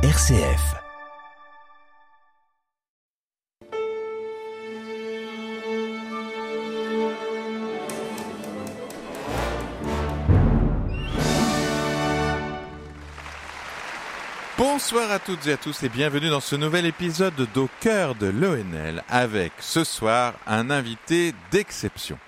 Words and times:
RCF. 0.00 0.76
Bonsoir 14.56 15.10
à 15.10 15.18
toutes 15.18 15.48
et 15.48 15.52
à 15.54 15.56
tous 15.56 15.82
et 15.82 15.88
bienvenue 15.88 16.28
dans 16.28 16.38
ce 16.38 16.54
nouvel 16.54 16.86
épisode 16.86 17.34
d'Au 17.52 17.68
cœur 17.80 18.14
de 18.14 18.28
l'ONL 18.28 19.02
avec 19.08 19.52
ce 19.58 19.82
soir 19.82 20.34
un 20.46 20.70
invité 20.70 21.34
d'exception. 21.50 22.18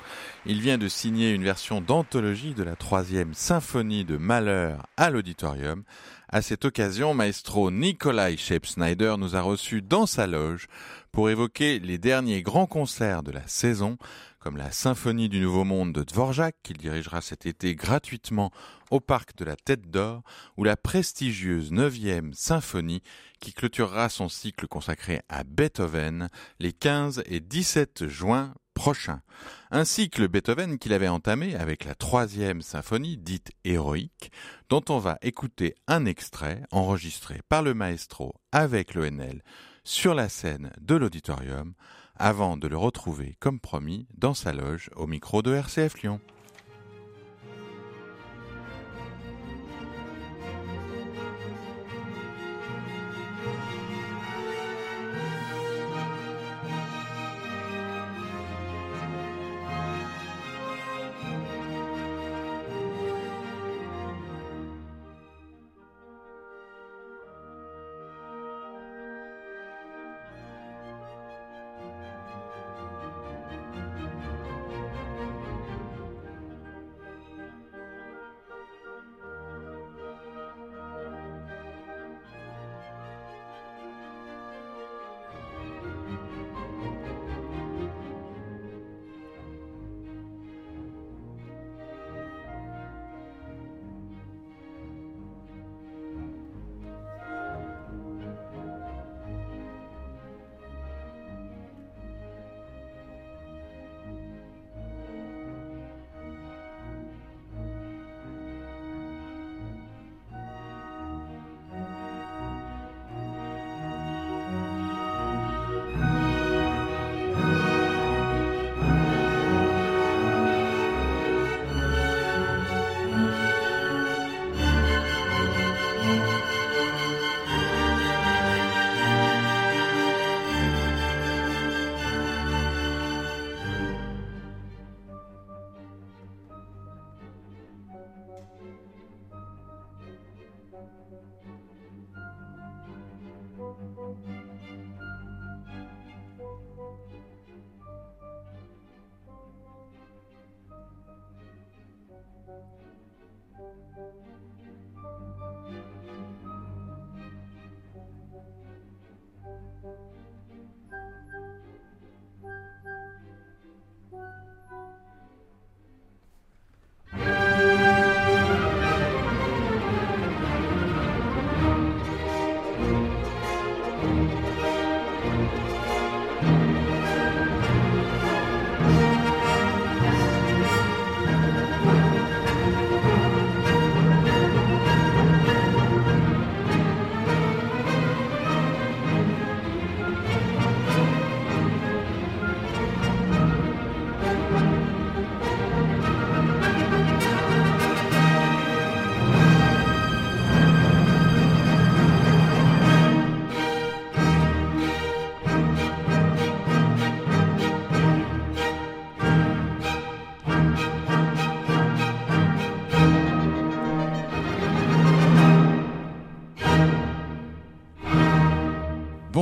Il 0.46 0.61
vient 0.61 0.79
de 0.79 0.89
signer 0.89 1.32
une 1.32 1.45
version 1.45 1.80
d'anthologie 1.80 2.55
de 2.55 2.62
la 2.62 2.75
troisième 2.75 3.34
symphonie 3.34 4.05
de 4.05 4.16
Malheur 4.16 4.87
à 4.96 5.11
l'auditorium. 5.11 5.84
À 6.32 6.42
cette 6.42 6.64
occasion, 6.64 7.12
maestro 7.12 7.72
Nikolai 7.72 8.36
Scheib-Snyder 8.36 9.16
nous 9.18 9.34
a 9.34 9.40
reçus 9.40 9.82
dans 9.82 10.07
sa 10.07 10.29
loge 10.29 10.68
pour 11.11 11.29
évoquer 11.29 11.80
les 11.80 11.98
derniers 11.98 12.40
grands 12.40 12.68
concerts 12.68 13.25
de 13.25 13.32
la 13.32 13.44
saison, 13.48 13.98
comme 14.38 14.57
la 14.57 14.71
Symphonie 14.71 15.29
du 15.29 15.40
Nouveau 15.40 15.64
Monde 15.64 15.93
de 15.93 16.04
Dvorak, 16.04 16.54
qu'il 16.62 16.76
dirigera 16.76 17.21
cet 17.21 17.46
été 17.46 17.74
gratuitement 17.74 18.52
au 18.93 19.00
Parc 19.00 19.36
de 19.38 19.44
la 19.44 19.57
Tête 19.57 19.90
d'Or, 19.90 20.22
ou 20.57 20.62
la 20.62 20.76
prestigieuse 20.76 21.72
9e 21.72 22.32
Symphonie 22.32 23.02
qui 23.40 23.52
clôturera 23.52 24.08
son 24.08 24.29
cycle 24.29 24.68
consacré 24.68 25.22
à 25.29 25.43
Beethoven 25.43 26.29
les 26.60 26.72
15 26.72 27.24
et 27.26 27.40
17 27.40 28.07
juin 28.07 28.54
prochains. 28.80 29.20
Un 29.70 29.84
cycle 29.84 30.26
Beethoven 30.26 30.79
qu'il 30.79 30.94
avait 30.94 31.07
entamé 31.07 31.54
avec 31.54 31.84
la 31.84 31.94
troisième 31.94 32.62
symphonie 32.62 33.19
dite 33.19 33.50
héroïque, 33.62 34.33
dont 34.70 34.83
on 34.88 34.98
va 34.98 35.19
écouter 35.20 35.75
un 35.86 36.06
extrait 36.06 36.62
enregistré 36.70 37.42
par 37.50 37.62
le 37.62 37.74
maestro 37.74 38.36
avec 38.52 38.94
l'ONL 38.94 39.42
sur 39.84 40.14
la 40.14 40.30
scène 40.30 40.72
de 40.80 40.94
l'auditorium 40.94 41.74
avant 42.16 42.56
de 42.56 42.68
le 42.68 42.78
retrouver 42.78 43.36
comme 43.38 43.60
promis 43.60 44.06
dans 44.16 44.32
sa 44.32 44.55
loge 44.55 44.88
au 44.96 45.06
micro 45.06 45.42
de 45.42 45.52
RCF 45.52 46.00
Lyon. 46.00 46.18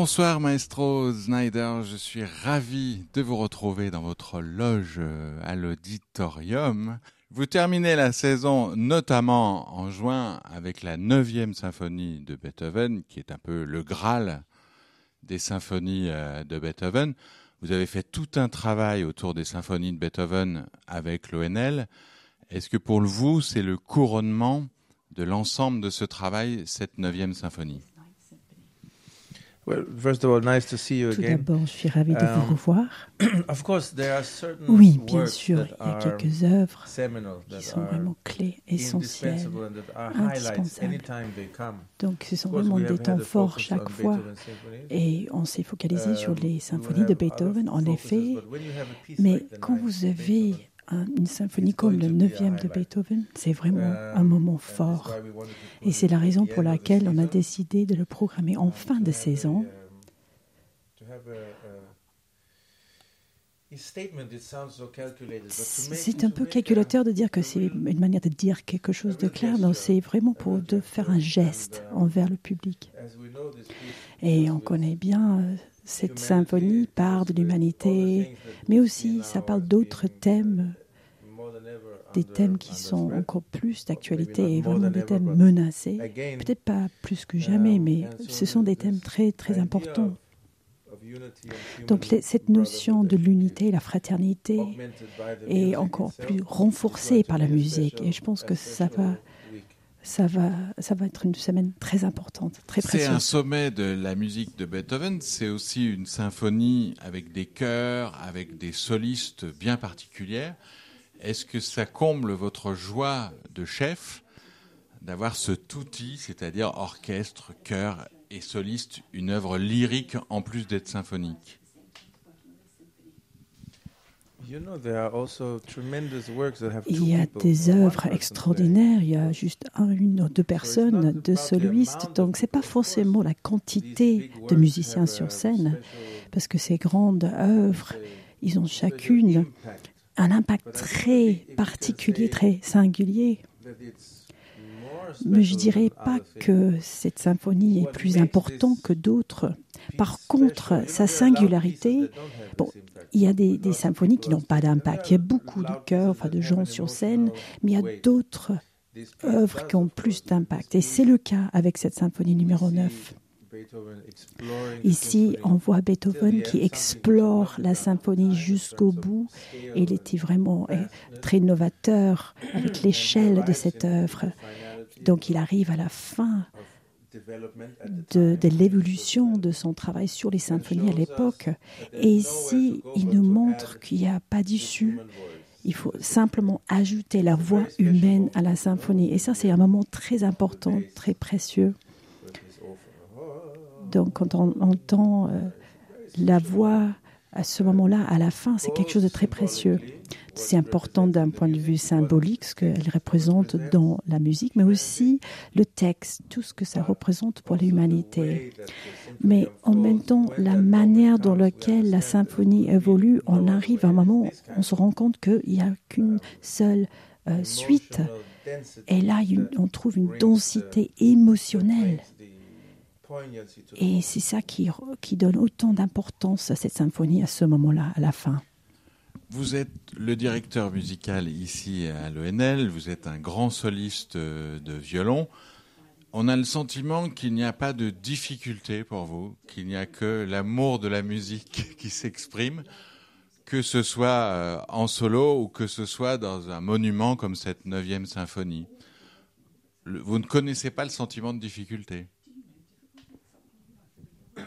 Bonsoir 0.09 0.41
Maestro 0.41 1.13
Snyder, 1.13 1.83
je 1.85 1.97
suis 1.99 2.25
ravi 2.25 3.05
de 3.13 3.21
vous 3.21 3.37
retrouver 3.37 3.91
dans 3.91 4.01
votre 4.01 4.41
loge 4.41 5.03
à 5.43 5.55
l'auditorium. 5.55 6.99
Vous 7.31 7.45
terminez 7.45 7.95
la 7.95 8.13
saison 8.13 8.75
notamment 8.75 9.71
en 9.77 9.91
juin 9.91 10.41
avec 10.45 10.83
la 10.83 10.97
neuvième 10.97 11.53
symphonie 11.53 12.21
de 12.21 12.37
Beethoven, 12.37 13.03
qui 13.05 13.19
est 13.19 13.31
un 13.31 13.37
peu 13.37 13.65
le 13.65 13.83
Graal 13.83 14.45
des 15.25 15.39
symphonies 15.39 16.09
euh, 16.09 16.43
de 16.43 16.59
Beethoven. 16.59 17.13
Vous 17.61 17.71
avez 17.71 17.85
fait 17.85 18.03
tout 18.03 18.31
un 18.37 18.49
travail 18.49 19.05
autour 19.05 19.35
des 19.35 19.45
symphonies 19.45 19.93
de 19.93 19.99
Beethoven 19.99 20.69
avec 20.87 21.33
l'ONL. 21.33 21.87
Est-ce 22.49 22.71
que 22.71 22.79
pour 22.79 23.03
vous, 23.03 23.43
c'est 23.43 23.63
le 23.63 23.77
couronnement 23.77 24.69
de 25.11 25.23
l'ensemble 25.23 25.83
de 25.83 25.91
ce 25.91 26.07
travail, 26.07 26.63
cette 26.65 26.97
neuvième 26.97 27.35
symphonie? 27.35 27.83
Well, 29.69 29.85
first 29.99 30.25
of 30.25 30.31
all, 30.31 30.41
nice 30.41 30.65
to 30.71 30.79
see 30.79 30.99
you 31.01 31.13
Tout 31.13 31.21
d'abord, 31.21 31.61
je 31.67 31.73
suis 31.73 31.89
ravie 31.91 32.15
de 32.15 32.19
vous 32.25 32.41
Um, 32.41 32.53
revoir. 32.53 32.85
Of 33.49 33.63
course, 33.63 33.95
there 33.95 34.13
are 34.17 34.25
certain 34.25 34.65
Oui, 34.67 34.99
bien 35.05 35.27
sûr, 35.27 35.67
il 35.81 35.87
y 35.87 35.91
a 35.91 35.99
quelques 35.99 36.43
œuvres 36.43 36.85
qui 37.51 37.63
sont 37.63 37.81
vraiment 37.83 38.17
clés, 38.25 38.63
essentielles. 38.67 39.33
indispensable 39.35 39.65
and 39.67 39.71
that 39.75 39.93
are 39.95 40.11
highlights 40.15 40.59
indispensables. 40.59 40.85
anytime 40.95 41.33
they 41.37 41.49
come. 41.55 41.75
Donc, 41.99 42.25
ce 42.31 42.37
sont 42.37 42.49
vraiment 42.49 42.79
des 42.81 42.97
temps 42.99 43.19
forts 43.19 43.59
chaque 43.59 43.91
fois. 43.91 44.19
Et 44.89 45.29
on 45.33 45.45
s'est 45.45 45.63
focalisé 45.65 46.15
sur 46.17 46.31
Um, 46.33 46.37
les 46.43 46.61
symphonies 46.61 47.05
de 47.05 47.13
Beethoven, 47.15 47.69
en 47.69 47.85
effet. 47.85 48.37
Mais 49.19 49.47
quand 49.61 49.77
vous 49.77 50.07
avez 50.07 50.55
une 50.91 51.27
symphonie 51.27 51.75
comme 51.75 51.99
le 51.99 52.09
9e 52.09 52.63
de 52.63 52.69
Beethoven, 52.69 53.27
c'est 53.35 53.53
vraiment 53.53 53.95
un 54.15 54.25
moment 54.25 54.59
fort. 54.59 55.15
Et 55.83 55.93
c'est 55.93 56.09
la 56.09 56.19
raison 56.19 56.47
pour 56.47 56.63
laquelle 56.63 57.09
on 57.09 57.19
a 57.19 57.27
décidé 57.27 57.87
de 57.87 57.95
le 57.95 58.05
programmer 58.05 58.57
en 58.57 58.71
fin 58.71 59.01
de 59.01 59.13
saison. 59.13 59.67
C'est 65.49 66.25
un 66.25 66.31
peu 66.31 66.47
calculateur 66.47 67.05
de 67.05 67.13
dire 67.13 67.31
que 67.31 67.43
c'est 67.43 67.67
une 67.67 68.01
manière 68.01 68.23
de 68.23 68.31
dire 68.31 68.65
quelque 68.65 68.93
chose 68.93 69.19
de 69.19 69.29
clair, 69.29 69.57
mais 69.59 69.75
c'est 69.75 70.01
vraiment 70.01 70.33
pour 70.33 70.59
de 70.59 70.81
faire 70.81 71.11
un 71.11 71.19
geste 71.19 71.85
envers 71.93 72.31
le 72.31 72.37
public. 72.37 72.93
Et 74.23 74.51
on 74.51 74.59
connaît 74.59 74.97
bien 74.97 75.41
euh, 75.41 75.57
cette 75.89 76.19
symphonie 76.19 76.87
part 76.87 77.25
de 77.25 77.33
l'humanité, 77.33 78.37
mais 78.69 78.79
aussi 78.79 79.21
ça 79.23 79.41
parle 79.41 79.63
d'autres 79.63 80.07
thèmes, 80.07 80.75
des 82.13 82.25
thèmes 82.25 82.59
qui 82.59 82.75
sont 82.75 83.11
encore 83.13 83.43
plus 83.43 83.87
d'actualité 83.87 84.59
et 84.59 84.61
vraiment 84.61 84.91
des 84.91 85.05
thèmes 85.05 85.35
menacés. 85.35 85.99
Peut-être 86.39 86.63
pas 86.63 86.89
plus 87.01 87.25
que 87.25 87.39
jamais, 87.39 87.79
mais 87.79 88.05
ce 88.29 88.45
sont 88.45 88.63
des 88.63 88.77
thèmes 88.77 89.01
très 89.01 89.33
très 89.33 89.59
importants. 89.59 90.13
Donc 91.87 92.07
cette 92.21 92.51
notion 92.51 93.03
de 93.03 93.17
l'unité, 93.17 93.71
la 93.71 93.81
fraternité 93.81 94.61
est 95.49 95.75
encore 95.75 96.13
plus 96.13 96.43
renforcée 96.45 97.23
par 97.25 97.39
la 97.39 97.47
musique 97.47 98.03
et 98.03 98.13
je 98.13 98.21
pense 98.21 98.43
que 98.43 98.55
ça 98.55 98.89
va, 98.95 99.17
ça 100.09 100.27
va, 100.27 100.51
ça 100.79 100.95
va 100.95 101.05
être 101.05 101.27
une 101.27 101.35
semaine 101.35 101.73
très 101.79 102.05
importante, 102.05 102.61
très 102.67 102.81
C'est 102.81 103.05
un 103.05 103.19
précieuse. 103.19 103.23
sommet 103.23 103.71
de 103.71 103.85
la 103.85 104.15
musique 104.15 104.57
de 104.57 104.65
Beethoven, 104.65 105.21
c'est 105.21 105.49
aussi 105.49 105.85
une 105.87 106.07
symphonie 106.07 106.95
avec 107.03 107.31
des 107.33 107.45
chœurs, 107.45 108.19
avec 108.23 108.57
des 108.57 108.73
solistes 108.73 109.45
bien 109.45 109.77
particulières. 109.77 110.55
Est-ce 111.21 111.45
que 111.45 111.61
ça 111.61 111.85
comble 111.85 112.33
votre 112.33 112.73
joie 112.73 113.33
de 113.55 113.67
chef 113.67 114.25
d'avoir 115.03 115.37
cet 115.37 115.75
outil, 115.75 116.17
c'est-à-dire 116.17 116.69
orchestre, 116.77 117.53
chœur 117.63 118.09
et 118.31 118.41
soliste, 118.41 119.01
une 119.13 119.29
œuvre 119.29 119.59
lyrique 119.59 120.17
en 120.31 120.41
plus 120.41 120.67
d'être 120.67 120.89
symphonique? 120.89 121.58
Il 126.87 127.09
y 127.09 127.15
a 127.15 127.27
des 127.41 127.71
œuvres 127.71 128.07
extraordinaires, 128.07 129.03
il 129.03 129.11
y 129.11 129.17
a 129.17 129.33
juste 129.33 129.65
un, 129.75 129.91
une 129.91 130.21
ou 130.23 130.29
deux 130.29 130.45
personnes, 130.45 131.13
deux 131.13 131.37
solistes, 131.37 132.15
donc 132.15 132.37
c'est 132.37 132.47
pas 132.47 132.63
forcément 132.63 133.23
la 133.23 133.35
quantité 133.35 134.31
de 134.49 134.55
musiciens 134.55 135.07
sur 135.07 135.33
scène, 135.33 135.81
parce 136.31 136.47
que 136.47 136.59
ces 136.59 136.77
grandes 136.77 137.25
œuvres, 137.25 137.95
ils 138.43 138.59
ont 138.59 138.67
chacune 138.67 139.47
un 140.17 140.31
impact 140.31 140.73
très 140.73 141.45
particulier, 141.57 142.29
très 142.29 142.59
singulier. 142.63 143.41
Mais 145.25 145.43
je 145.43 145.57
dirais 145.57 145.91
pas 145.91 146.21
que 146.39 146.75
cette 146.81 147.19
symphonie 147.19 147.83
est 147.83 147.93
plus 147.93 148.19
importante 148.19 148.83
que 148.83 148.93
d'autres. 148.93 149.55
Par 149.97 150.19
contre, 150.27 150.85
sa 150.87 151.07
singularité, 151.07 152.11
bon, 152.57 152.71
il 153.13 153.23
y 153.23 153.27
a 153.27 153.33
des, 153.33 153.73
symphonies 153.73 154.19
qui 154.19 154.31
n'ont 154.31 154.41
pas 154.41 154.61
d'impact. 154.61 155.11
Il 155.11 155.13
y 155.13 155.17
a 155.17 155.19
beaucoup 155.19 155.63
de 155.63 155.73
chœurs, 155.87 156.11
enfin 156.11 156.29
de 156.29 156.41
gens 156.41 156.65
sur 156.65 156.91
scène, 156.91 157.31
mais 157.63 157.73
il 157.73 157.75
y 157.75 157.89
a 157.89 158.01
d'autres 158.03 158.53
œuvres 159.25 159.67
qui 159.67 159.77
ont 159.77 159.89
plus 159.89 160.25
d'impact. 160.25 160.75
Et 160.75 160.81
c'est 160.81 161.05
le 161.05 161.19
cas 161.19 161.51
avec 161.53 161.79
cette 161.79 161.95
symphonie 161.95 162.35
numéro 162.35 162.71
9. 162.71 163.15
Ici, 164.85 165.37
on 165.43 165.55
voit 165.55 165.81
Beethoven 165.81 166.43
qui 166.43 166.63
explore 166.63 167.55
la 167.59 167.75
symphonie 167.75 168.35
jusqu'au 168.35 168.93
bout. 168.93 169.27
Il 169.75 169.93
était 169.93 170.19
vraiment 170.19 170.67
euh, 170.71 170.85
très 171.23 171.41
novateur 171.41 172.35
avec 172.53 172.83
l'échelle 172.83 173.45
de 173.47 173.53
cette 173.53 173.85
œuvre. 173.85 174.27
Donc 175.03 175.31
il 175.31 175.37
arrive 175.37 175.71
à 175.71 175.77
la 175.77 175.89
fin 175.89 176.47
de, 177.15 178.37
de 178.41 178.49
l'évolution 178.49 179.39
de 179.39 179.51
son 179.51 179.73
travail 179.73 180.09
sur 180.09 180.31
les 180.31 180.39
symphonies 180.39 180.91
à 180.91 180.95
l'époque. 180.95 181.49
Et 181.93 182.09
ici, 182.09 182.83
il 182.97 183.09
nous 183.09 183.23
montre 183.23 183.79
qu'il 183.81 183.99
n'y 183.99 184.09
a 184.09 184.21
pas 184.29 184.43
d'issue. 184.43 184.99
Il 185.65 185.75
faut 185.75 185.93
simplement 186.01 186.61
ajouter 186.69 187.23
la 187.23 187.35
voix 187.35 187.65
humaine 187.79 188.31
à 188.35 188.43
la 188.43 188.57
symphonie. 188.57 189.13
Et 189.13 189.19
ça, 189.19 189.35
c'est 189.35 189.51
un 189.51 189.57
moment 189.57 189.85
très 189.91 190.23
important, 190.25 190.81
très 190.95 191.15
précieux. 191.15 191.75
Donc, 193.91 194.15
quand 194.15 194.35
on 194.35 194.61
entend 194.61 195.29
euh, 195.29 195.41
la 196.19 196.39
voix 196.39 196.89
à 197.33 197.43
ce 197.43 197.63
moment-là, 197.63 198.03
à 198.09 198.19
la 198.19 198.31
fin, 198.31 198.59
c'est 198.59 198.73
quelque 198.73 198.91
chose 198.91 199.03
de 199.03 199.09
très 199.09 199.27
précieux. 199.27 199.81
C'est 200.39 200.57
important 200.57 201.07
d'un 201.07 201.31
point 201.31 201.49
de 201.49 201.59
vue 201.59 201.77
symbolique, 201.77 202.45
ce 202.45 202.55
qu'elle 202.55 202.89
représente 202.93 203.57
dans 203.57 203.99
la 204.07 204.21
musique, 204.21 204.55
mais 204.55 204.63
aussi 204.63 205.21
le 205.55 205.67
texte, 205.67 206.23
tout 206.29 206.43
ce 206.43 206.55
que 206.55 206.65
ça 206.65 206.83
représente 206.83 207.43
pour 207.43 207.57
l'humanité. 207.57 208.53
Mais 209.23 209.49
en 209.65 209.75
même 209.75 210.01
temps, 210.01 210.27
la 210.39 210.55
manière 210.55 211.19
dans 211.19 211.35
laquelle 211.35 211.91
la 211.91 212.01
symphonie 212.01 212.71
évolue, 212.71 213.21
on 213.27 213.49
arrive 213.49 213.85
à 213.85 213.89
un 213.89 213.93
moment 213.93 214.23
où 214.23 214.31
on 214.57 214.63
se 214.63 214.75
rend 214.75 214.93
compte 214.93 215.19
qu'il 215.19 215.43
n'y 215.47 215.61
a 215.61 215.75
qu'une 215.89 216.21
seule 216.41 216.87
euh, 217.29 217.43
suite. 217.43 218.01
Et 218.87 219.01
là, 219.01 219.21
on 219.59 219.67
trouve 219.67 219.99
une 219.99 220.17
densité 220.19 220.93
émotionnelle. 220.99 222.01
Et 223.77 224.01
c'est 224.03 224.21
ça 224.21 224.41
qui, 224.41 224.71
qui 225.01 225.17
donne 225.17 225.37
autant 225.37 225.73
d'importance 225.73 226.51
à 226.51 226.57
cette 226.57 226.73
symphonie 226.73 227.23
à 227.23 227.27
ce 227.27 227.45
moment-là, 227.45 227.93
à 227.97 228.01
la 228.01 228.13
fin. 228.13 228.41
Vous 229.31 229.57
êtes 229.57 229.93
le 229.95 230.17
directeur 230.17 230.71
musical 230.71 231.29
ici 231.29 231.87
à 231.87 232.09
l'ONL, 232.09 232.69
vous 232.69 232.89
êtes 232.89 233.07
un 233.07 233.19
grand 233.19 233.51
soliste 233.51 234.17
de 234.17 234.73
violon. 234.73 235.29
On 236.15 236.29
a 236.29 236.37
le 236.37 236.45
sentiment 236.45 237.11
qu'il 237.11 237.35
n'y 237.35 237.45
a 237.45 237.53
pas 237.53 237.75
de 237.75 237.91
difficulté 237.91 238.85
pour 238.85 239.05
vous, 239.05 239.37
qu'il 239.47 239.67
n'y 239.67 239.77
a 239.77 239.85
que 239.85 240.27
l'amour 240.27 240.79
de 240.79 240.89
la 240.89 241.03
musique 241.03 241.77
qui 241.79 241.91
s'exprime, 241.91 242.65
que 243.45 243.61
ce 243.61 243.83
soit 243.83 244.65
en 244.69 244.87
solo 244.87 245.43
ou 245.43 245.49
que 245.49 245.67
ce 245.67 245.85
soit 245.85 246.17
dans 246.17 246.49
un 246.49 246.63
monument 246.63 247.15
comme 247.15 247.35
cette 247.35 247.67
neuvième 247.67 248.07
symphonie. 248.07 248.67
Vous 249.85 250.19
ne 250.19 250.25
connaissez 250.25 250.71
pas 250.71 250.85
le 250.85 250.91
sentiment 250.91 251.35
de 251.35 251.39
difficulté? 251.39 252.07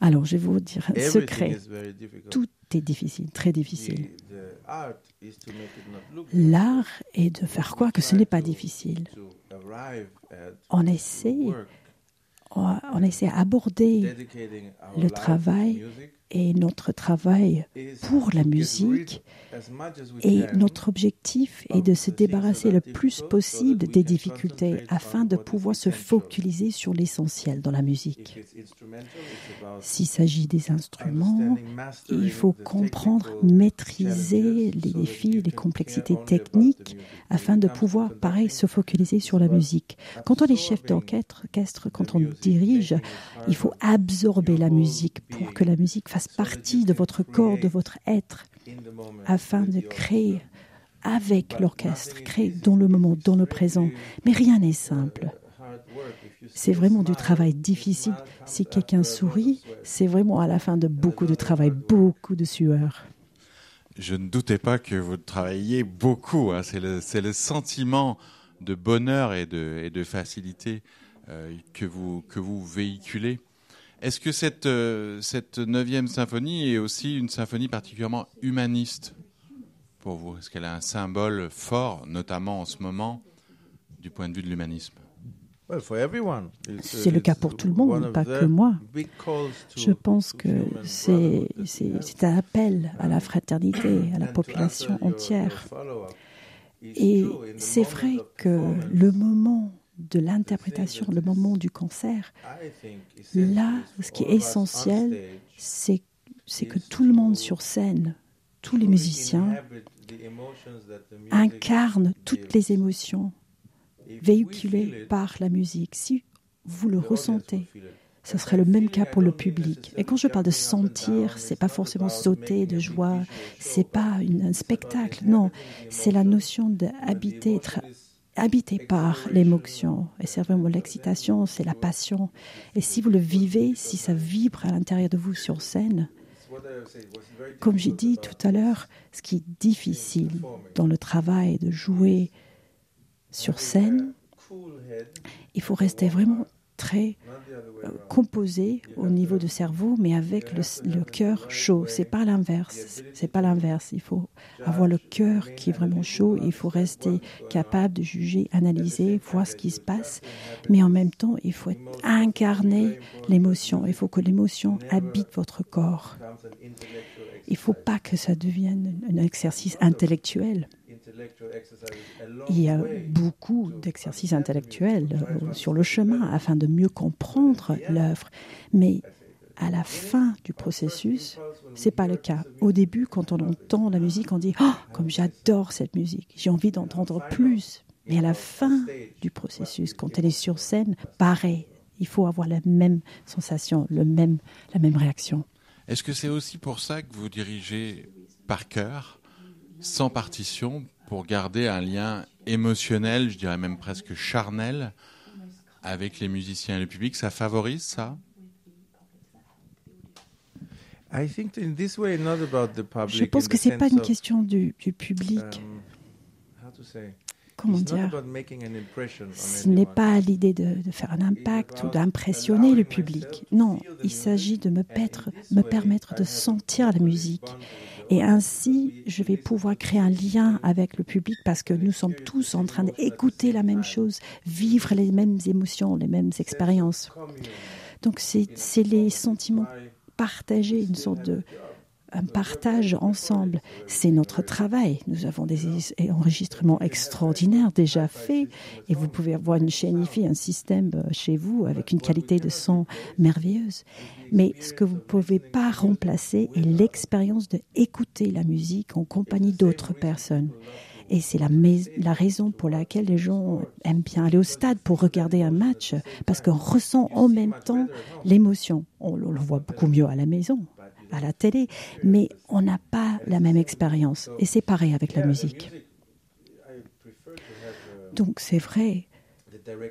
Alors, 0.00 0.24
je 0.24 0.36
vais 0.36 0.46
vous 0.46 0.60
dire 0.60 0.90
un 0.96 1.10
secret. 1.10 1.58
Tout 2.30 2.46
difficile, 2.78 3.30
très 3.30 3.52
difficile. 3.52 4.10
L'art 6.32 7.02
est 7.14 7.30
de 7.40 7.46
faire 7.46 7.74
quoi 7.76 7.90
que 7.90 8.00
ce 8.00 8.14
n'est 8.14 8.26
pas 8.26 8.42
difficile. 8.42 9.08
On 10.70 10.86
essaie, 10.86 11.46
on 12.50 13.02
essaie 13.02 13.28
d'aborder 13.28 14.14
le 14.96 15.10
travail 15.10 15.84
et 16.30 16.54
notre 16.54 16.92
travail 16.92 17.66
pour 18.02 18.30
la 18.32 18.44
musique. 18.44 19.22
Et 20.22 20.44
notre 20.54 20.88
objectif 20.88 21.66
est 21.70 21.82
de 21.82 21.94
se 21.94 22.10
débarrasser 22.10 22.70
le 22.70 22.80
plus 22.80 23.22
possible 23.28 23.88
des 23.88 24.04
difficultés 24.04 24.84
afin 24.88 25.24
de 25.24 25.36
pouvoir 25.36 25.74
se 25.74 25.90
focaliser 25.90 26.70
sur 26.70 26.94
l'essentiel 26.94 27.60
dans 27.60 27.72
la 27.72 27.82
musique. 27.82 28.38
S'il 29.80 30.06
s'agit 30.06 30.46
des 30.46 30.70
instruments, 30.70 31.56
il 32.10 32.30
faut 32.30 32.52
comprendre, 32.52 33.30
maîtriser 33.42 34.70
les 34.70 34.92
défis, 34.92 35.42
les 35.42 35.50
complexités 35.50 36.16
techniques 36.26 36.96
afin 37.28 37.56
de 37.56 37.66
pouvoir, 37.66 38.14
pareil, 38.14 38.50
se 38.50 38.66
focaliser 38.66 39.18
sur 39.18 39.38
la 39.38 39.48
musique. 39.48 39.98
Quand 40.24 40.42
on 40.42 40.46
est 40.46 40.56
chef 40.56 40.84
d'orchestre, 40.84 41.90
quand 41.90 42.14
on 42.14 42.20
dirige, 42.40 42.94
il 43.48 43.56
faut 43.56 43.72
absorber 43.80 44.56
la 44.56 44.70
musique 44.70 45.20
pour 45.28 45.52
que 45.54 45.64
la 45.64 45.76
musique 45.76 46.08
fasse 46.08 46.19
partie 46.28 46.84
de 46.84 46.92
votre 46.92 47.22
corps, 47.22 47.58
de 47.58 47.68
votre 47.68 47.98
être, 48.06 48.44
afin 49.26 49.62
de 49.62 49.80
créer 49.80 50.40
avec 51.02 51.58
l'orchestre, 51.60 52.22
créer 52.22 52.50
dans 52.50 52.76
le 52.76 52.88
moment, 52.88 53.16
dans 53.24 53.36
le 53.36 53.46
présent. 53.46 53.88
Mais 54.24 54.32
rien 54.32 54.58
n'est 54.58 54.72
simple. 54.72 55.30
C'est 56.54 56.72
vraiment 56.72 57.02
du 57.02 57.12
travail 57.12 57.54
difficile. 57.54 58.14
Si 58.46 58.66
quelqu'un 58.66 59.02
sourit, 59.02 59.62
c'est 59.82 60.06
vraiment 60.06 60.40
à 60.40 60.46
la 60.46 60.58
fin 60.58 60.76
de 60.76 60.88
beaucoup 60.88 61.26
de 61.26 61.34
travail, 61.34 61.70
beaucoup 61.70 62.34
de 62.34 62.44
sueur. 62.44 63.04
Je 63.98 64.14
ne 64.14 64.28
doutais 64.28 64.58
pas 64.58 64.78
que 64.78 64.94
vous 64.94 65.16
travailliez 65.16 65.84
beaucoup. 65.84 66.52
Hein. 66.52 66.62
C'est 66.62 66.80
le, 66.80 67.32
sentiment 67.32 68.18
de 68.60 68.74
bonheur 68.74 69.34
et 69.34 69.46
de, 69.46 70.04
facilité 70.04 70.82
euh, 71.28 71.54
que 71.72 71.86
vous 71.86 72.66
véhiculez. 72.66 73.40
Est-ce 74.00 74.18
que 74.18 74.32
cette, 74.32 74.64
euh, 74.64 75.20
cette 75.20 75.58
neuvième 75.58 76.08
symphonie 76.08 76.72
est 76.72 76.78
aussi 76.78 77.18
une 77.18 77.28
symphonie 77.28 77.68
particulièrement 77.68 78.28
humaniste 78.40 79.14
pour 79.98 80.16
vous? 80.16 80.38
Est-ce 80.38 80.48
qu'elle 80.48 80.64
a 80.64 80.74
un 80.74 80.80
symbole 80.80 81.48
fort, 81.50 82.06
notamment 82.06 82.62
en 82.62 82.64
ce 82.64 82.82
moment, 82.82 83.22
du 84.00 84.10
point 84.10 84.30
de 84.30 84.34
vue 84.34 84.42
de 84.42 84.48
l'humanisme? 84.48 84.94
C'est 86.82 87.10
le 87.10 87.20
cas 87.20 87.34
pour 87.34 87.56
tout 87.56 87.68
le 87.68 87.74
monde, 87.74 88.12
pas 88.12 88.24
que 88.24 88.44
moi. 88.44 88.74
Je 89.76 89.92
pense 89.92 90.32
que 90.32 90.48
c'est 90.82 91.46
un 92.22 92.36
appel 92.38 92.92
à 92.98 93.06
la 93.06 93.20
fraternité, 93.20 94.10
à 94.14 94.18
la 94.18 94.26
population 94.26 94.98
entière. 95.02 95.68
Et 96.82 97.24
c'est 97.58 97.82
vrai 97.82 98.16
que 98.36 98.74
le 98.92 99.12
moment 99.12 99.72
de 100.08 100.18
l'interprétation, 100.18 101.06
le 101.10 101.20
moment 101.20 101.56
du 101.56 101.70
concert, 101.70 102.32
là, 103.34 103.74
ce 104.00 104.10
qui 104.12 104.24
est 104.24 104.32
essentiel, 104.32 105.38
c'est 105.56 106.02
que 106.66 106.78
tout 106.78 107.04
le 107.04 107.12
monde 107.12 107.36
sur 107.36 107.62
scène, 107.62 108.14
tous 108.62 108.76
les 108.76 108.86
musiciens, 108.86 109.56
incarnent 111.30 112.14
toutes 112.24 112.52
les 112.52 112.72
émotions 112.72 113.32
véhiculées 114.22 115.06
par 115.08 115.36
la 115.40 115.48
musique. 115.48 115.94
Si 115.94 116.24
vous 116.64 116.88
le 116.88 116.98
ressentez, 116.98 117.68
ce 118.22 118.36
serait 118.36 118.58
le 118.58 118.64
même 118.64 118.90
cas 118.90 119.06
pour 119.06 119.22
le 119.22 119.32
public. 119.32 119.92
Et 119.96 120.04
quand 120.04 120.16
je 120.16 120.28
parle 120.28 120.44
de 120.44 120.50
sentir, 120.50 121.38
c'est 121.38 121.58
pas 121.58 121.68
forcément 121.68 122.08
sauter 122.10 122.66
de 122.66 122.78
joie, 122.78 123.18
c'est 123.58 123.88
pas 123.88 124.18
un 124.42 124.52
spectacle, 124.52 125.24
non, 125.24 125.50
c'est 125.88 126.10
la 126.10 126.24
notion 126.24 126.68
d'habiter, 126.68 127.54
être 127.54 127.80
habité 128.36 128.78
par 128.78 129.18
l'émotion. 129.30 130.08
Et 130.20 130.26
c'est 130.26 130.42
vraiment 130.42 130.68
l'excitation, 130.68 131.46
c'est 131.46 131.64
la 131.64 131.74
passion. 131.74 132.30
Et 132.74 132.80
si 132.80 133.00
vous 133.00 133.10
le 133.10 133.18
vivez, 133.18 133.72
si 133.74 133.96
ça 133.96 134.14
vibre 134.14 134.64
à 134.66 134.70
l'intérieur 134.70 135.08
de 135.08 135.16
vous 135.16 135.34
sur 135.34 135.62
scène, 135.62 136.08
comme 137.60 137.78
j'ai 137.78 137.92
dit 137.92 138.18
tout 138.18 138.46
à 138.46 138.52
l'heure, 138.52 138.88
ce 139.12 139.22
qui 139.22 139.36
est 139.36 139.44
difficile 139.60 140.42
dans 140.74 140.86
le 140.86 140.98
travail 140.98 141.58
de 141.58 141.70
jouer 141.70 142.30
sur 143.30 143.60
scène, 143.60 144.12
il 145.54 145.62
faut 145.62 145.74
rester 145.74 146.08
vraiment 146.08 146.46
très 146.80 147.18
euh, 147.84 147.88
composé 148.08 148.80
au 148.96 149.08
niveau 149.08 149.36
du 149.36 149.48
cerveau, 149.48 149.96
mais 149.98 150.14
avec 150.14 150.52
le, 150.54 151.04
cœur 151.04 151.44
chaud. 151.50 151.84
C'est 151.86 152.06
pas 152.06 152.24
l'inverse. 152.24 153.02
C'est 153.12 153.28
pas 153.28 153.42
l'inverse. 153.42 153.90
Il 153.92 154.00
faut 154.00 154.28
avoir 154.64 154.88
le 154.88 154.96
cœur 154.96 155.54
qui 155.54 155.70
est 155.70 155.72
vraiment 155.74 156.02
chaud. 156.02 156.38
il 156.42 156.52
faut 156.52 156.70
rester 156.70 157.20
capable 157.50 157.94
de 157.94 158.02
juger, 158.02 158.48
analyser, 158.52 159.20
voir 159.30 159.46
ce 159.46 159.56
qui 159.56 159.70
se 159.70 159.80
passe. 159.80 160.22
Mais 160.70 160.82
en 160.82 160.88
même 160.88 161.10
temps, 161.10 161.36
il 161.44 161.52
faut 161.52 161.72
incarner 162.02 162.98
l'émotion. 163.28 163.86
Il 163.86 163.94
faut 163.94 164.08
que 164.08 164.22
l'émotion 164.22 164.78
habite 164.88 165.28
votre 165.34 165.62
corps. 165.62 166.16
Il 167.46 167.58
faut 167.58 167.74
pas 167.74 167.98
que 167.98 168.16
ça 168.16 168.34
devienne 168.34 169.00
un 169.10 169.16
exercice 169.16 169.76
intellectuel. 169.82 170.68
Il 172.48 172.60
y 172.60 172.68
a 172.68 172.80
beaucoup 173.08 173.72
d'exercices 173.72 174.32
intellectuels 174.32 175.08
euh, 175.12 175.52
sur 175.52 175.72
le 175.72 175.82
chemin 175.82 176.30
afin 176.32 176.56
de 176.56 176.66
mieux 176.66 176.88
comprendre 176.88 177.76
l'œuvre, 177.88 178.30
mais 178.72 179.02
à 179.56 179.70
la 179.70 179.84
fin 179.84 180.34
du 180.44 180.52
processus, 180.52 181.38
c'est 181.74 181.90
pas 181.90 182.06
le 182.06 182.16
cas. 182.16 182.44
Au 182.60 182.72
début, 182.72 183.06
quand 183.06 183.32
on 183.32 183.38
entend 183.38 183.90
la 183.90 183.98
musique, 183.98 184.32
on 184.32 184.38
dit 184.38 184.54
oh, 184.60 184.72
comme 184.92 185.10
j'adore 185.10 185.72
cette 185.72 185.94
musique, 185.94 186.32
j'ai 186.34 186.50
envie 186.50 186.72
d'entendre 186.72 187.22
plus. 187.30 187.84
Mais 188.06 188.18
à 188.18 188.22
la 188.22 188.34
fin 188.34 188.86
du 189.20 189.30
processus, 189.30 189.92
quand 189.92 190.18
elle 190.18 190.24
est 190.24 190.30
sur 190.30 190.58
scène, 190.58 190.96
pareil, 191.18 191.66
il 191.98 192.06
faut 192.06 192.26
avoir 192.26 192.48
la 192.48 192.60
même 192.64 193.00
sensation, 193.26 193.86
le 193.90 194.04
même, 194.04 194.38
la 194.72 194.80
même 194.80 194.96
réaction. 194.96 195.44
Est-ce 195.86 196.02
que 196.02 196.12
c'est 196.12 196.28
aussi 196.28 196.56
pour 196.56 196.80
ça 196.80 197.02
que 197.02 197.12
vous 197.12 197.28
dirigez 197.28 198.08
par 198.46 198.68
cœur, 198.68 199.20
sans 199.80 200.08
partition, 200.08 200.84
pour 201.10 201.26
garder 201.26 201.66
un 201.66 201.80
lien 201.80 202.24
émotionnel, 202.46 203.30
je 203.30 203.36
dirais 203.36 203.58
même 203.58 203.78
presque 203.78 204.14
charnel, 204.14 204.92
avec 205.82 206.20
les 206.20 206.28
musiciens 206.28 206.76
et 206.76 206.80
le 206.80 206.86
public. 206.86 207.16
Ça 207.16 207.30
favorise 207.30 207.82
ça? 207.82 208.16
Je 211.12 211.24
pense 213.24 213.48
que 213.48 213.56
ce 213.56 213.70
n'est 213.70 213.76
pas 213.76 213.88
une 213.88 214.02
question 214.02 214.44
du, 214.44 214.72
public. 214.72 215.60
Um, 215.60 215.80
comment 217.56 217.78
dire, 217.78 218.22
ce 219.34 219.68
n'est 219.68 219.84
pas 219.84 220.20
l'idée 220.20 220.52
de, 220.52 220.76
faire 220.92 221.12
un 221.12 221.22
impact 221.22 221.82
ou 221.82 221.88
d'impressionner 221.88 222.76
le 222.76 222.84
public. 222.84 223.44
Non, 223.50 223.80
il 224.04 224.12
s'agit 224.12 224.58
de 224.58 224.70
me, 224.70 224.84
me 225.50 225.62
permettre 225.62 226.14
de 226.14 226.22
sentir 226.22 226.92
la 226.92 227.00
musique. 227.00 227.56
Et 228.10 228.22
ainsi, 228.22 229.02
je 229.06 229.22
vais 229.22 229.36
pouvoir 229.36 229.76
créer 229.78 230.00
un 230.00 230.10
lien 230.10 230.58
avec 230.64 230.98
le 230.98 231.04
public 231.04 231.38
parce 231.44 231.62
que 231.62 231.72
nous 231.72 231.92
sommes 231.92 232.14
tous 232.14 232.56
en 232.56 232.64
train 232.64 232.84
d'écouter 232.84 233.52
la 233.52 233.62
même 233.62 233.84
chose, 233.84 234.18
vivre 234.46 234.94
les 234.94 235.12
mêmes 235.12 235.38
émotions, 235.46 235.94
les 235.94 236.08
mêmes 236.08 236.32
expériences. 236.40 237.10
Donc 238.02 238.18
c'est 238.18 238.82
les 238.82 239.10
sentiments 239.10 239.68
partagés, 240.16 240.82
une 240.82 240.96
sorte 240.96 241.24
de 241.24 241.42
un 242.12 242.24
partage 242.24 242.96
ensemble. 243.00 243.60
C'est 243.86 244.10
notre 244.10 244.42
travail. 244.42 245.00
Nous 245.06 245.26
avons 245.26 245.46
des 245.46 245.60
enregistrements 246.10 246.80
extraordinaires 246.80 247.72
déjà 247.72 248.08
faits 248.08 248.48
et 248.88 248.94
vous 248.94 249.08
pouvez 249.08 249.34
avoir 249.34 249.58
une 249.58 249.70
chaîne 249.70 250.02
IFI, 250.02 250.26
un 250.26 250.34
système 250.34 250.90
euh, 250.94 251.02
chez 251.12 251.36
vous 251.36 251.66
avec 251.66 251.92
une 251.92 252.00
qualité 252.00 252.38
de 252.38 252.48
son 252.48 252.86
merveilleuse. 253.18 253.84
Mais 254.32 254.54
ce 254.60 254.72
que 254.72 254.84
vous 254.84 254.96
ne 254.96 255.00
pouvez 255.00 255.38
pas 255.38 255.70
remplacer 255.70 256.50
est 256.54 256.60
l'expérience 256.60 257.48
d'écouter 257.48 258.30
la 258.30 258.44
musique 258.44 258.96
en 258.96 259.04
compagnie 259.04 259.52
d'autres 259.52 259.92
personnes. 259.92 260.50
Et 261.12 261.20
c'est 261.20 261.38
la, 261.38 262.12
raison 262.12 262.52
pour 262.52 262.70
laquelle 262.70 263.06
les 263.06 263.18
gens 263.18 263.62
aiment 263.84 264.02
bien 264.02 264.26
aller 264.26 264.38
au 264.38 264.44
stade 264.44 264.78
pour 264.78 265.00
regarder 265.00 265.42
un 265.42 265.50
match, 265.50 265.96
parce 266.24 266.40
qu'on 266.40 266.54
ressent 266.54 267.08
en 267.12 267.28
même 267.28 267.54
temps 267.64 267.88
l'émotion. 268.24 268.84
On, 269.00 269.14
on 269.14 269.32
le 269.32 269.40
voit 269.40 269.58
beaucoup 269.58 269.88
mieux 269.88 270.06
à 270.06 270.14
la 270.14 270.26
maison 270.26 270.60
à 271.12 271.20
la 271.20 271.32
télé, 271.32 271.68
mais 272.02 272.28
on 272.48 272.62
n'a 272.62 272.78
pas 272.90 273.20
la 273.26 273.40
même 273.40 273.56
expérience. 273.56 274.30
Et 274.38 274.46
c'est 274.46 274.62
pareil 274.62 274.94
avec 274.94 275.14
la 275.14 275.26
musique. 275.26 275.70
Donc 278.12 278.40
c'est 278.40 278.58
vrai, 278.58 279.08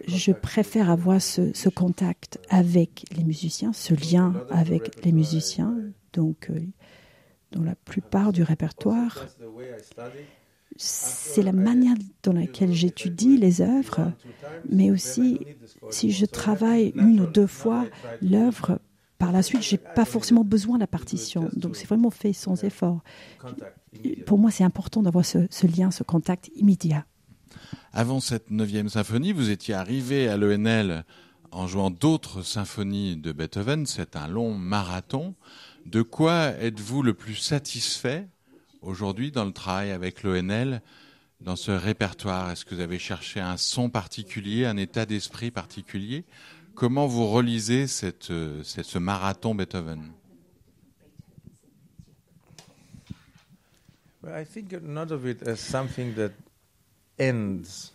je 0.08 0.32
préfère 0.32 0.90
avoir 0.90 1.22
ce, 1.22 1.70
contact 1.70 2.40
avec 2.50 3.06
les 3.16 3.24
musiciens, 3.24 3.74
ce 3.74 3.94
lien 3.94 4.34
avec 4.50 5.04
les 5.06 5.12
musiciens. 5.12 5.76
Donc, 6.14 6.50
euh, 6.50 6.60
dans 7.52 7.64
la 7.64 7.76
plupart 7.76 8.34
du 8.34 8.44
répertoire, 8.44 9.28
c'est 10.76 11.42
la 11.42 11.52
manière 11.52 11.96
dans 12.24 12.34
laquelle 12.34 12.74
j'étudie 12.74 13.38
les 13.38 13.62
œuvres, 13.62 14.14
mais 14.70 14.92
aussi 14.92 15.40
si 15.90 16.12
je 16.12 16.26
travaille 16.26 16.94
une 16.96 17.22
ou 17.22 17.26
deux 17.26 17.48
fois 17.48 17.86
l'œuvre 18.22 18.80
par 19.20 19.34
la 19.34 19.44
suite, 19.44 19.62
je 19.62 19.76
n'ai 19.76 19.78
pas 19.78 20.06
forcément 20.06 20.46
besoin 20.46 20.78
de 20.78 20.80
la 20.80 20.88
partition. 20.88 21.50
Donc 21.54 21.76
c'est 21.76 21.88
vraiment 21.88 22.10
fait 22.10 22.34
sans 22.34 22.64
effort. 22.64 23.04
Pour 24.26 24.40
moi, 24.40 24.50
c'est 24.50 24.64
important 24.64 25.04
d'avoir 25.04 25.26
ce, 25.26 25.68
lien, 25.68 25.92
ce 25.92 26.04
contact 26.04 26.50
immédiat. 26.56 27.06
Avant 27.92 28.22
cette 28.22 28.50
neuvième 28.50 28.88
symphonie, 28.88 29.34
vous 29.34 29.50
étiez 29.50 29.74
arrivé 29.74 30.30
à 30.30 30.38
l'ENL 30.38 31.04
en 31.52 31.68
jouant 31.68 31.92
d'autres 31.92 32.44
symphonies 32.44 33.18
de 33.18 33.34
Beethoven. 33.34 33.86
C'est 33.86 34.16
un 34.16 34.28
long 34.28 34.54
marathon. 34.54 35.36
De 35.86 36.02
quoi 36.02 36.54
êtes-vous 36.60 37.04
le 37.04 37.14
plus 37.14 37.36
satisfait 37.36 38.28
aujourd'hui 38.82 39.32
dans 39.32 39.46
le 39.46 39.52
travail 39.52 39.92
avec 39.92 40.24
l'ONL, 40.24 40.82
dans 41.42 41.58
ce 41.58 41.72
répertoire? 41.72 42.52
Est-ce 42.52 42.64
que 42.64 42.74
vous 42.74 42.82
avez 42.82 43.00
cherché 43.00 43.42
un 43.42 43.58
son 43.58 43.90
particulier, 43.90 44.66
un 44.66 44.78
état 44.78 45.06
d'esprit 45.06 45.52
particulier? 45.52 46.26
Comment 46.80 47.08
vous 47.08 47.28
relisez 47.28 47.88
cette, 47.88 48.32
cette, 48.64 48.86
ce 48.86 49.00
marathon 49.00 49.54
Beethoven? 49.54 50.14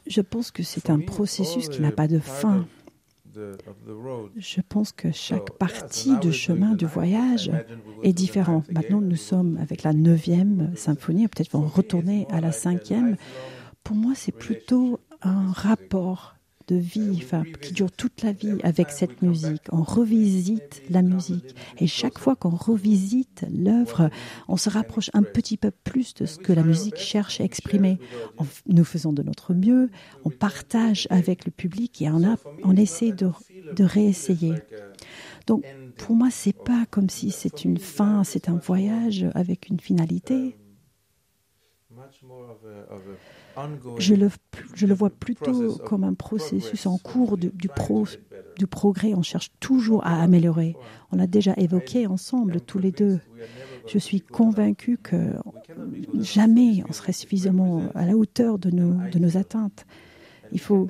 Je 0.06 0.20
pense 0.20 0.50
que 0.50 0.62
c'est 0.62 0.90
un 0.90 1.00
processus 1.00 1.70
qui 1.70 1.80
n'a 1.80 1.92
pas 1.92 2.08
de 2.08 2.18
fin. 2.18 2.66
Je 4.36 4.60
pense 4.60 4.92
que 4.92 5.10
chaque 5.12 5.52
partie 5.52 6.18
du 6.18 6.30
chemin 6.30 6.74
du 6.74 6.84
voyage 6.84 7.50
est 8.02 8.12
différente. 8.12 8.70
Maintenant, 8.70 9.00
nous 9.00 9.16
sommes 9.16 9.56
avec 9.62 9.82
la 9.82 9.94
neuvième 9.94 10.76
symphonie, 10.76 11.26
peut-être 11.28 11.52
vont 11.52 11.66
retourner 11.66 12.26
à 12.28 12.42
la 12.42 12.52
cinquième. 12.52 13.16
Pour 13.82 13.96
moi, 13.96 14.12
c'est 14.14 14.30
plutôt 14.30 15.00
un 15.22 15.50
rapport 15.52 16.34
de 16.68 16.76
vie, 16.76 17.22
qui 17.60 17.72
dure 17.72 17.90
toute 17.90 18.22
la 18.22 18.32
vie 18.32 18.58
avec 18.62 18.90
cette 18.90 19.22
musique. 19.22 19.62
On 19.70 19.82
revisite 19.82 20.82
la 20.90 21.02
musique. 21.02 21.54
Et 21.78 21.86
chaque 21.86 22.18
fois 22.18 22.36
qu'on 22.36 22.50
revisite 22.50 23.44
l'œuvre, 23.52 24.10
on 24.48 24.56
se 24.56 24.70
rapproche 24.70 25.10
un 25.14 25.22
petit 25.22 25.56
peu 25.56 25.70
plus 25.70 26.14
de 26.14 26.26
ce 26.26 26.38
que 26.38 26.52
la 26.52 26.62
musique 26.62 26.96
cherche 26.96 27.40
à 27.40 27.44
exprimer. 27.44 27.98
nous 28.66 28.84
faisons 28.84 29.12
de 29.12 29.22
notre 29.22 29.54
mieux, 29.54 29.90
on 30.24 30.30
partage 30.30 31.06
avec 31.10 31.44
le 31.44 31.50
public 31.50 32.02
et 32.02 32.08
on 32.10 32.76
essaie 32.76 33.12
de, 33.12 33.30
de 33.74 33.84
réessayer. 33.84 34.54
Donc, 35.46 35.64
pour 35.98 36.16
moi, 36.16 36.28
c'est 36.30 36.56
pas 36.56 36.86
comme 36.90 37.10
si 37.10 37.30
c'est 37.30 37.64
une 37.64 37.78
fin, 37.78 38.24
c'est 38.24 38.48
un 38.48 38.56
voyage 38.56 39.26
avec 39.34 39.68
une 39.68 39.80
finalité. 39.80 40.56
Je 43.98 44.14
le, 44.14 44.28
je 44.74 44.86
le 44.86 44.94
vois 44.94 45.10
plutôt 45.10 45.76
comme 45.78 46.04
un 46.04 46.14
processus 46.14 46.86
en 46.86 46.98
cours 46.98 47.36
du, 47.36 47.50
du, 47.50 47.68
pro, 47.68 48.06
du 48.56 48.66
progrès. 48.66 49.14
On 49.14 49.22
cherche 49.22 49.50
toujours 49.60 50.04
à 50.06 50.22
améliorer. 50.22 50.76
On 51.12 51.16
l'a 51.16 51.26
déjà 51.26 51.54
évoqué 51.56 52.06
ensemble, 52.06 52.60
tous 52.60 52.78
les 52.78 52.90
deux. 52.90 53.20
Je 53.86 53.98
suis 53.98 54.20
convaincu 54.20 54.98
que 54.98 55.34
jamais 56.14 56.82
on 56.88 56.92
serait 56.92 57.12
suffisamment 57.12 57.82
à 57.94 58.06
la 58.06 58.16
hauteur 58.16 58.58
de 58.58 58.70
nos, 58.70 58.94
de 59.10 59.18
nos 59.18 59.36
atteintes. 59.36 59.86
Il 60.52 60.60
faut, 60.60 60.88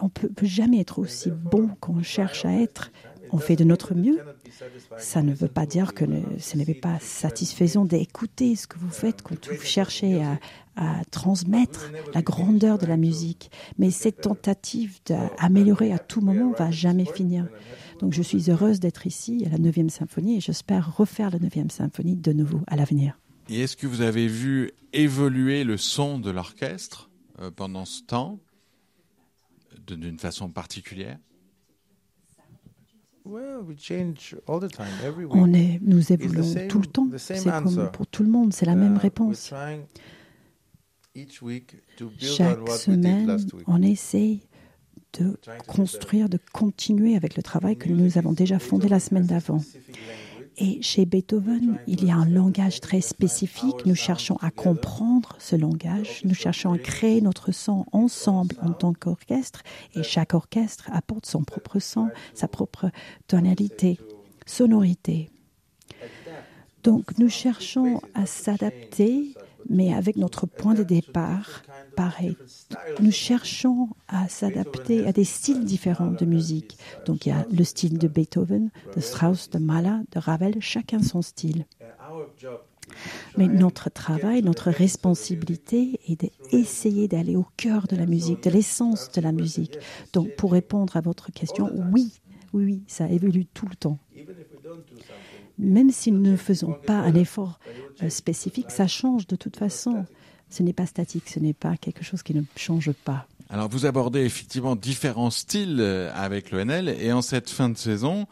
on 0.00 0.04
ne 0.04 0.10
peut, 0.10 0.28
peut 0.28 0.46
jamais 0.46 0.80
être 0.80 0.98
aussi 0.98 1.30
bon 1.30 1.68
qu'on 1.80 2.02
cherche 2.02 2.44
à 2.44 2.52
être 2.52 2.90
on 3.30 3.38
fait 3.38 3.56
de 3.56 3.64
notre 3.64 3.94
mieux. 3.94 4.20
Ça 4.98 5.22
ne 5.22 5.32
veut 5.32 5.48
pas 5.48 5.66
dire 5.66 5.94
que 5.94 6.04
ce 6.38 6.56
n'est 6.56 6.74
pas 6.74 6.98
satisfaisant 7.00 7.84
d'écouter 7.84 8.56
ce 8.56 8.66
que 8.66 8.78
vous 8.78 8.90
faites 8.90 9.22
quand 9.22 9.48
vous 9.48 9.62
cherchez 9.62 10.22
à, 10.22 10.38
transmettre 11.10 11.90
la 12.14 12.22
grandeur 12.22 12.78
de 12.78 12.86
la 12.86 12.96
musique. 12.96 13.50
Mais 13.78 13.90
cette 13.90 14.20
tentative 14.20 15.00
d'améliorer 15.06 15.92
à 15.92 15.98
tout 15.98 16.20
moment 16.20 16.52
va 16.52 16.70
jamais 16.70 17.04
finir. 17.04 17.48
Donc 17.98 18.12
je 18.12 18.22
suis 18.22 18.48
heureuse 18.48 18.78
d'être 18.78 19.04
ici 19.04 19.44
à 19.44 19.48
la 19.48 19.58
9e 19.58 19.88
symphonie 19.88 20.36
et 20.36 20.40
j'espère 20.40 20.96
refaire 20.96 21.30
la 21.30 21.38
9e 21.38 21.70
symphonie 21.70 22.14
de 22.14 22.32
nouveau 22.32 22.60
à 22.68 22.76
l'avenir. 22.76 23.18
Et 23.48 23.60
est-ce 23.60 23.76
que 23.76 23.88
vous 23.88 24.02
avez 24.02 24.28
vu 24.28 24.70
évoluer 24.92 25.64
le 25.64 25.78
son 25.78 26.18
de 26.18 26.30
l'orchestre 26.30 27.10
euh, 27.40 27.50
pendant 27.50 27.84
ce 27.84 28.02
temps 28.02 28.38
d'une 29.86 30.18
façon 30.18 30.48
particulière? 30.50 31.18
On 35.30 35.52
est, 35.54 35.78
nous 35.82 36.12
évoluons 36.12 36.68
tout 36.68 36.80
le 36.80 36.86
temps. 36.86 37.08
C'est 37.16 37.44
comme 37.44 37.90
pour 37.92 38.06
tout 38.06 38.22
le 38.22 38.30
monde, 38.30 38.52
c'est 38.52 38.66
la 38.66 38.74
même 38.74 38.96
uh, 38.96 38.98
réponse. 38.98 39.52
Chaque 42.18 42.68
semaine, 42.70 43.36
on 43.66 43.82
essaie 43.82 44.40
de 45.18 45.38
construire, 45.66 46.28
de 46.28 46.38
continuer 46.52 47.16
avec 47.16 47.36
le 47.36 47.42
travail 47.42 47.76
que 47.76 47.88
nous 47.88 48.18
avons 48.18 48.32
déjà 48.32 48.58
fondé 48.58 48.88
la 48.88 49.00
semaine 49.00 49.26
d'avant. 49.26 49.60
Et 50.60 50.82
chez 50.82 51.06
Beethoven, 51.06 51.78
il 51.86 52.04
y 52.04 52.10
a 52.10 52.16
un 52.16 52.28
langage 52.28 52.80
très 52.80 53.00
spécifique. 53.00 53.86
Nous 53.86 53.94
cherchons 53.94 54.36
à 54.40 54.50
comprendre 54.50 55.36
ce 55.38 55.54
langage. 55.54 56.22
Nous 56.24 56.34
cherchons 56.34 56.72
à 56.72 56.78
créer 56.78 57.20
notre 57.20 57.52
son 57.52 57.86
ensemble 57.92 58.56
en 58.60 58.72
tant 58.72 58.92
qu'orchestre. 58.92 59.62
Et 59.94 60.02
chaque 60.02 60.34
orchestre 60.34 60.90
apporte 60.92 61.26
son 61.26 61.44
propre 61.44 61.78
son, 61.78 62.08
sa 62.34 62.48
propre 62.48 62.90
tonalité, 63.28 63.98
sonorité. 64.46 65.30
Donc 66.82 67.18
nous 67.18 67.28
cherchons 67.28 68.00
à 68.14 68.26
s'adapter 68.26 69.34
mais 69.68 69.92
avec 69.92 70.16
notre 70.16 70.46
point 70.46 70.74
de 70.74 70.82
départ, 70.82 71.62
pareil. 71.96 72.36
Nous 73.00 73.10
cherchons 73.12 73.88
à 74.08 74.28
s'adapter 74.28 75.06
à 75.06 75.12
des 75.12 75.24
styles 75.24 75.64
différents 75.64 76.12
de 76.12 76.24
musique. 76.24 76.78
Donc 77.06 77.26
il 77.26 77.30
y 77.30 77.32
a 77.32 77.46
le 77.50 77.64
style 77.64 77.98
de 77.98 78.08
Beethoven, 78.08 78.70
de 78.94 79.00
Strauss, 79.00 79.50
de 79.50 79.58
Mahler, 79.58 80.04
de 80.12 80.18
Ravel, 80.18 80.56
chacun 80.60 81.02
son 81.02 81.22
style. 81.22 81.66
Mais 83.36 83.48
notre 83.48 83.90
travail, 83.90 84.42
notre 84.42 84.70
responsabilité 84.70 86.00
est 86.08 86.24
d'essayer 86.50 87.06
d'aller 87.06 87.36
au 87.36 87.46
cœur 87.56 87.86
de 87.86 87.96
la 87.96 88.06
musique, 88.06 88.42
de 88.42 88.50
l'essence 88.50 89.12
de 89.12 89.20
la 89.20 89.32
musique. 89.32 89.78
Donc 90.12 90.34
pour 90.36 90.52
répondre 90.52 90.96
à 90.96 91.00
votre 91.00 91.30
question, 91.30 91.70
oui, 91.92 92.12
oui, 92.54 92.64
oui, 92.64 92.82
ça 92.86 93.08
évolue 93.08 93.44
tout 93.46 93.66
le 93.68 93.76
temps 93.76 93.98
même 95.58 95.90
si 95.90 96.12
nous 96.12 96.20
ne 96.20 96.36
faisons 96.36 96.72
pas 96.72 96.98
un 96.98 97.14
effort 97.14 97.58
euh, 98.02 98.08
spécifique, 98.08 98.70
ça 98.70 98.86
change 98.86 99.26
de 99.26 99.36
toute 99.36 99.56
façon. 99.56 100.04
Ce 100.50 100.62
n'est 100.62 100.72
pas 100.72 100.86
statique, 100.86 101.28
ce 101.28 101.40
n'est 101.40 101.54
pas 101.54 101.76
quelque 101.76 102.04
chose 102.04 102.22
qui 102.22 102.34
ne 102.34 102.42
change 102.56 102.92
pas. 102.92 103.26
Alors 103.50 103.68
vous 103.68 103.86
abordez 103.86 104.20
effectivement 104.20 104.76
différents 104.76 105.30
styles 105.30 105.78
euh, 105.80 106.10
avec 106.14 106.50
l'ONL 106.50 106.88
et 106.88 107.12
en 107.12 107.22
cette 107.22 107.50
fin 107.50 107.68
de 107.68 107.76
saison, 107.76 108.26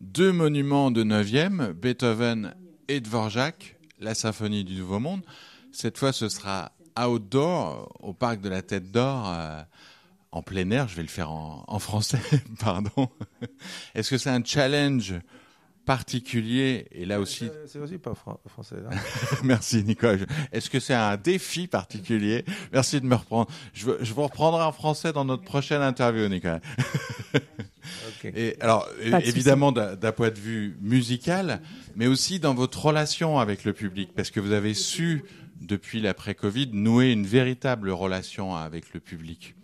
deux 0.00 0.32
monuments 0.32 0.90
de 0.90 1.04
9e, 1.04 1.72
Beethoven 1.72 2.54
et 2.88 3.00
Dvorak, 3.00 3.76
la 3.98 4.14
symphonie 4.14 4.64
du 4.64 4.76
Nouveau 4.76 5.00
Monde. 5.00 5.22
Cette 5.72 5.98
fois, 5.98 6.12
ce 6.12 6.28
sera 6.28 6.72
outdoor 6.98 7.96
au 8.00 8.12
parc 8.12 8.40
de 8.40 8.48
la 8.48 8.62
Tête 8.62 8.90
d'Or. 8.90 9.28
Euh, 9.28 9.62
en 10.30 10.42
plein 10.42 10.70
air, 10.70 10.88
je 10.88 10.96
vais 10.96 11.02
le 11.02 11.08
faire 11.08 11.30
en, 11.30 11.64
en 11.66 11.78
français, 11.78 12.20
pardon. 12.60 13.08
Est-ce 13.94 14.10
que 14.10 14.18
c'est 14.18 14.30
un 14.30 14.44
challenge 14.44 15.14
particulier 15.88 16.84
et 16.92 17.06
là 17.06 17.18
aussi. 17.18 17.48
C'est 17.66 17.78
aussi 17.78 17.96
pas 17.96 18.12
français. 18.14 18.76
Merci 19.42 19.82
Nicolas. 19.84 20.18
Est-ce 20.52 20.68
que 20.68 20.80
c'est 20.80 20.92
un 20.92 21.16
défi 21.16 21.66
particulier? 21.66 22.44
Merci 22.74 23.00
de 23.00 23.06
me 23.06 23.14
reprendre. 23.14 23.50
Je, 23.72 23.86
vous 23.86 24.22
reprendrai 24.22 24.64
en 24.64 24.72
français 24.72 25.14
dans 25.14 25.24
notre 25.24 25.44
prochaine 25.44 25.80
interview, 25.80 26.28
Nicolas. 26.28 26.60
Et 28.22 28.56
alors, 28.60 28.86
évidemment, 29.00 29.72
d'un 29.72 30.12
point 30.12 30.28
de 30.28 30.38
vue 30.38 30.76
musical, 30.82 31.62
mais 31.96 32.06
aussi 32.06 32.38
dans 32.38 32.52
votre 32.52 32.84
relation 32.84 33.38
avec 33.38 33.64
le 33.64 33.72
public, 33.72 34.10
parce 34.14 34.30
que 34.30 34.40
vous 34.40 34.52
avez 34.52 34.74
su, 34.74 35.24
depuis 35.62 36.02
l'après-Covid, 36.02 36.68
nouer 36.70 37.12
une 37.12 37.26
véritable 37.26 37.88
relation 37.88 38.54
avec 38.54 38.92
le 38.92 39.00
public. 39.00 39.54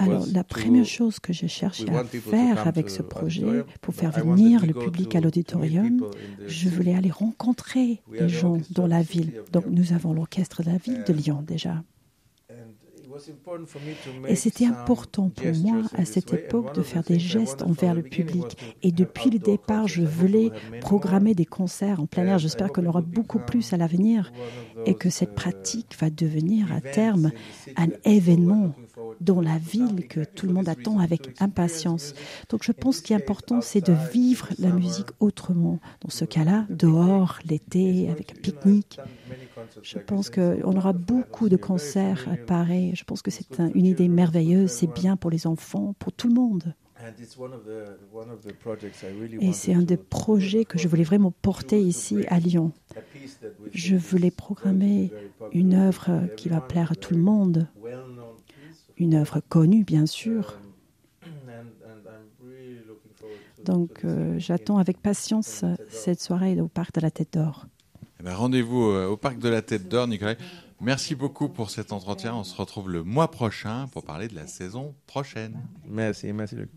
Alors, 0.00 0.26
la 0.32 0.44
première 0.44 0.84
chose 0.84 1.20
que 1.20 1.32
j'ai 1.32 1.48
cherché 1.48 1.86
à 1.88 2.04
faire 2.04 2.66
avec 2.66 2.90
ce 2.90 3.02
projet, 3.02 3.64
pour 3.80 3.94
faire 3.94 4.10
venir 4.10 4.66
le 4.66 4.74
public 4.74 5.14
à 5.14 5.20
l'auditorium, 5.20 6.06
je 6.46 6.68
voulais 6.68 6.94
aller 6.94 7.10
rencontrer 7.10 8.02
les 8.12 8.28
gens 8.28 8.58
dans 8.70 8.86
la 8.86 9.02
ville. 9.02 9.42
Donc, 9.52 9.66
nous 9.66 9.92
avons 9.92 10.12
l'orchestre 10.12 10.62
de 10.62 10.70
la 10.70 10.78
ville 10.78 11.04
de 11.06 11.12
Lyon 11.12 11.42
déjà. 11.46 11.82
Et 14.28 14.36
c'était 14.36 14.66
important 14.66 15.30
pour 15.30 15.54
moi 15.56 15.82
à 15.94 16.04
cette 16.04 16.32
époque 16.32 16.74
de 16.74 16.82
faire 16.82 17.02
des 17.02 17.18
gestes 17.18 17.62
envers 17.62 17.94
le 17.94 18.02
public. 18.02 18.56
Et 18.82 18.92
depuis 18.92 19.30
le 19.30 19.38
départ, 19.38 19.88
je 19.88 20.02
voulais 20.02 20.50
programmer 20.80 21.34
des 21.34 21.44
concerts 21.44 22.00
en 22.00 22.06
plein 22.06 22.26
air. 22.26 22.38
J'espère 22.38 22.72
qu'on 22.72 22.86
aura 22.86 23.00
beaucoup 23.00 23.40
plus 23.40 23.72
à 23.72 23.76
l'avenir 23.76 24.32
et 24.86 24.94
que 24.94 25.10
cette 25.10 25.34
pratique 25.34 25.96
va 26.00 26.10
devenir 26.10 26.72
à 26.72 26.80
terme 26.80 27.30
un 27.76 27.88
événement 28.04 28.72
dans 29.20 29.40
la 29.40 29.58
ville 29.58 30.06
que 30.08 30.24
tout 30.24 30.46
le 30.46 30.52
monde 30.52 30.68
attend 30.68 30.98
avec 30.98 31.34
impatience. 31.40 32.14
Donc 32.48 32.62
je 32.62 32.72
pense 32.72 33.00
qu'il 33.00 33.16
est 33.16 33.20
important, 33.20 33.60
c'est 33.60 33.86
de 33.86 33.94
vivre 34.12 34.48
la 34.58 34.70
musique 34.70 35.08
autrement. 35.20 35.78
Dans 36.00 36.10
ce 36.10 36.24
cas-là, 36.24 36.66
dehors, 36.70 37.38
l'été, 37.48 38.08
avec 38.10 38.32
un 38.32 38.40
pique-nique. 38.40 38.98
Je 39.82 39.98
pense 39.98 40.30
qu'on 40.30 40.76
aura 40.76 40.92
beaucoup 40.92 41.48
de 41.48 41.56
concerts 41.56 42.28
pareils. 42.46 42.92
Je 42.94 43.04
pense 43.04 43.22
que 43.22 43.30
c'est 43.30 43.60
une 43.74 43.86
idée 43.86 44.08
merveilleuse. 44.08 44.70
C'est 44.70 44.92
bien 44.92 45.16
pour 45.16 45.30
les 45.30 45.46
enfants, 45.46 45.94
pour 45.98 46.12
tout 46.12 46.28
le 46.28 46.34
monde. 46.34 46.74
Et 49.40 49.52
c'est 49.52 49.74
un 49.74 49.82
des 49.82 49.96
projets 49.96 50.64
que 50.64 50.78
je 50.78 50.88
voulais 50.88 51.04
vraiment 51.04 51.30
porter 51.30 51.80
ici 51.80 52.24
à 52.28 52.38
Lyon. 52.38 52.72
Je 53.72 53.96
voulais 53.96 54.30
programmer 54.30 55.10
une 55.52 55.74
œuvre 55.74 56.22
qui 56.36 56.48
va 56.48 56.60
plaire 56.60 56.92
à 56.92 56.94
tout 56.94 57.14
le 57.14 57.20
monde, 57.20 57.68
une 58.96 59.14
œuvre 59.14 59.40
connue 59.48 59.84
bien 59.84 60.06
sûr. 60.06 60.58
Donc 63.64 64.04
euh, 64.04 64.38
j'attends 64.38 64.78
avec 64.78 65.00
patience 65.00 65.64
cette 65.88 66.20
soirée 66.20 66.60
au 66.60 66.68
Parc 66.68 66.94
de 66.94 67.00
la 67.00 67.10
Tête 67.10 67.34
d'Or. 67.34 67.66
Eh 68.18 68.22
ben, 68.22 68.34
rendez-vous 68.34 68.90
euh, 68.90 69.06
au 69.06 69.16
Parc 69.16 69.38
de 69.38 69.48
la 69.48 69.62
Tête 69.62 69.88
d'Or, 69.88 70.06
Nicolas. 70.06 70.34
Merci 70.80 71.14
beaucoup 71.14 71.48
pour 71.48 71.70
cet 71.70 71.92
entretien. 71.92 72.34
On 72.34 72.44
se 72.44 72.56
retrouve 72.56 72.90
le 72.90 73.02
mois 73.02 73.30
prochain 73.30 73.86
pour 73.92 74.04
parler 74.04 74.28
de 74.28 74.34
la 74.34 74.46
saison 74.46 74.94
prochaine. 75.06 75.56
Merci, 75.86 76.32
merci 76.32 76.56
Luc. 76.56 76.70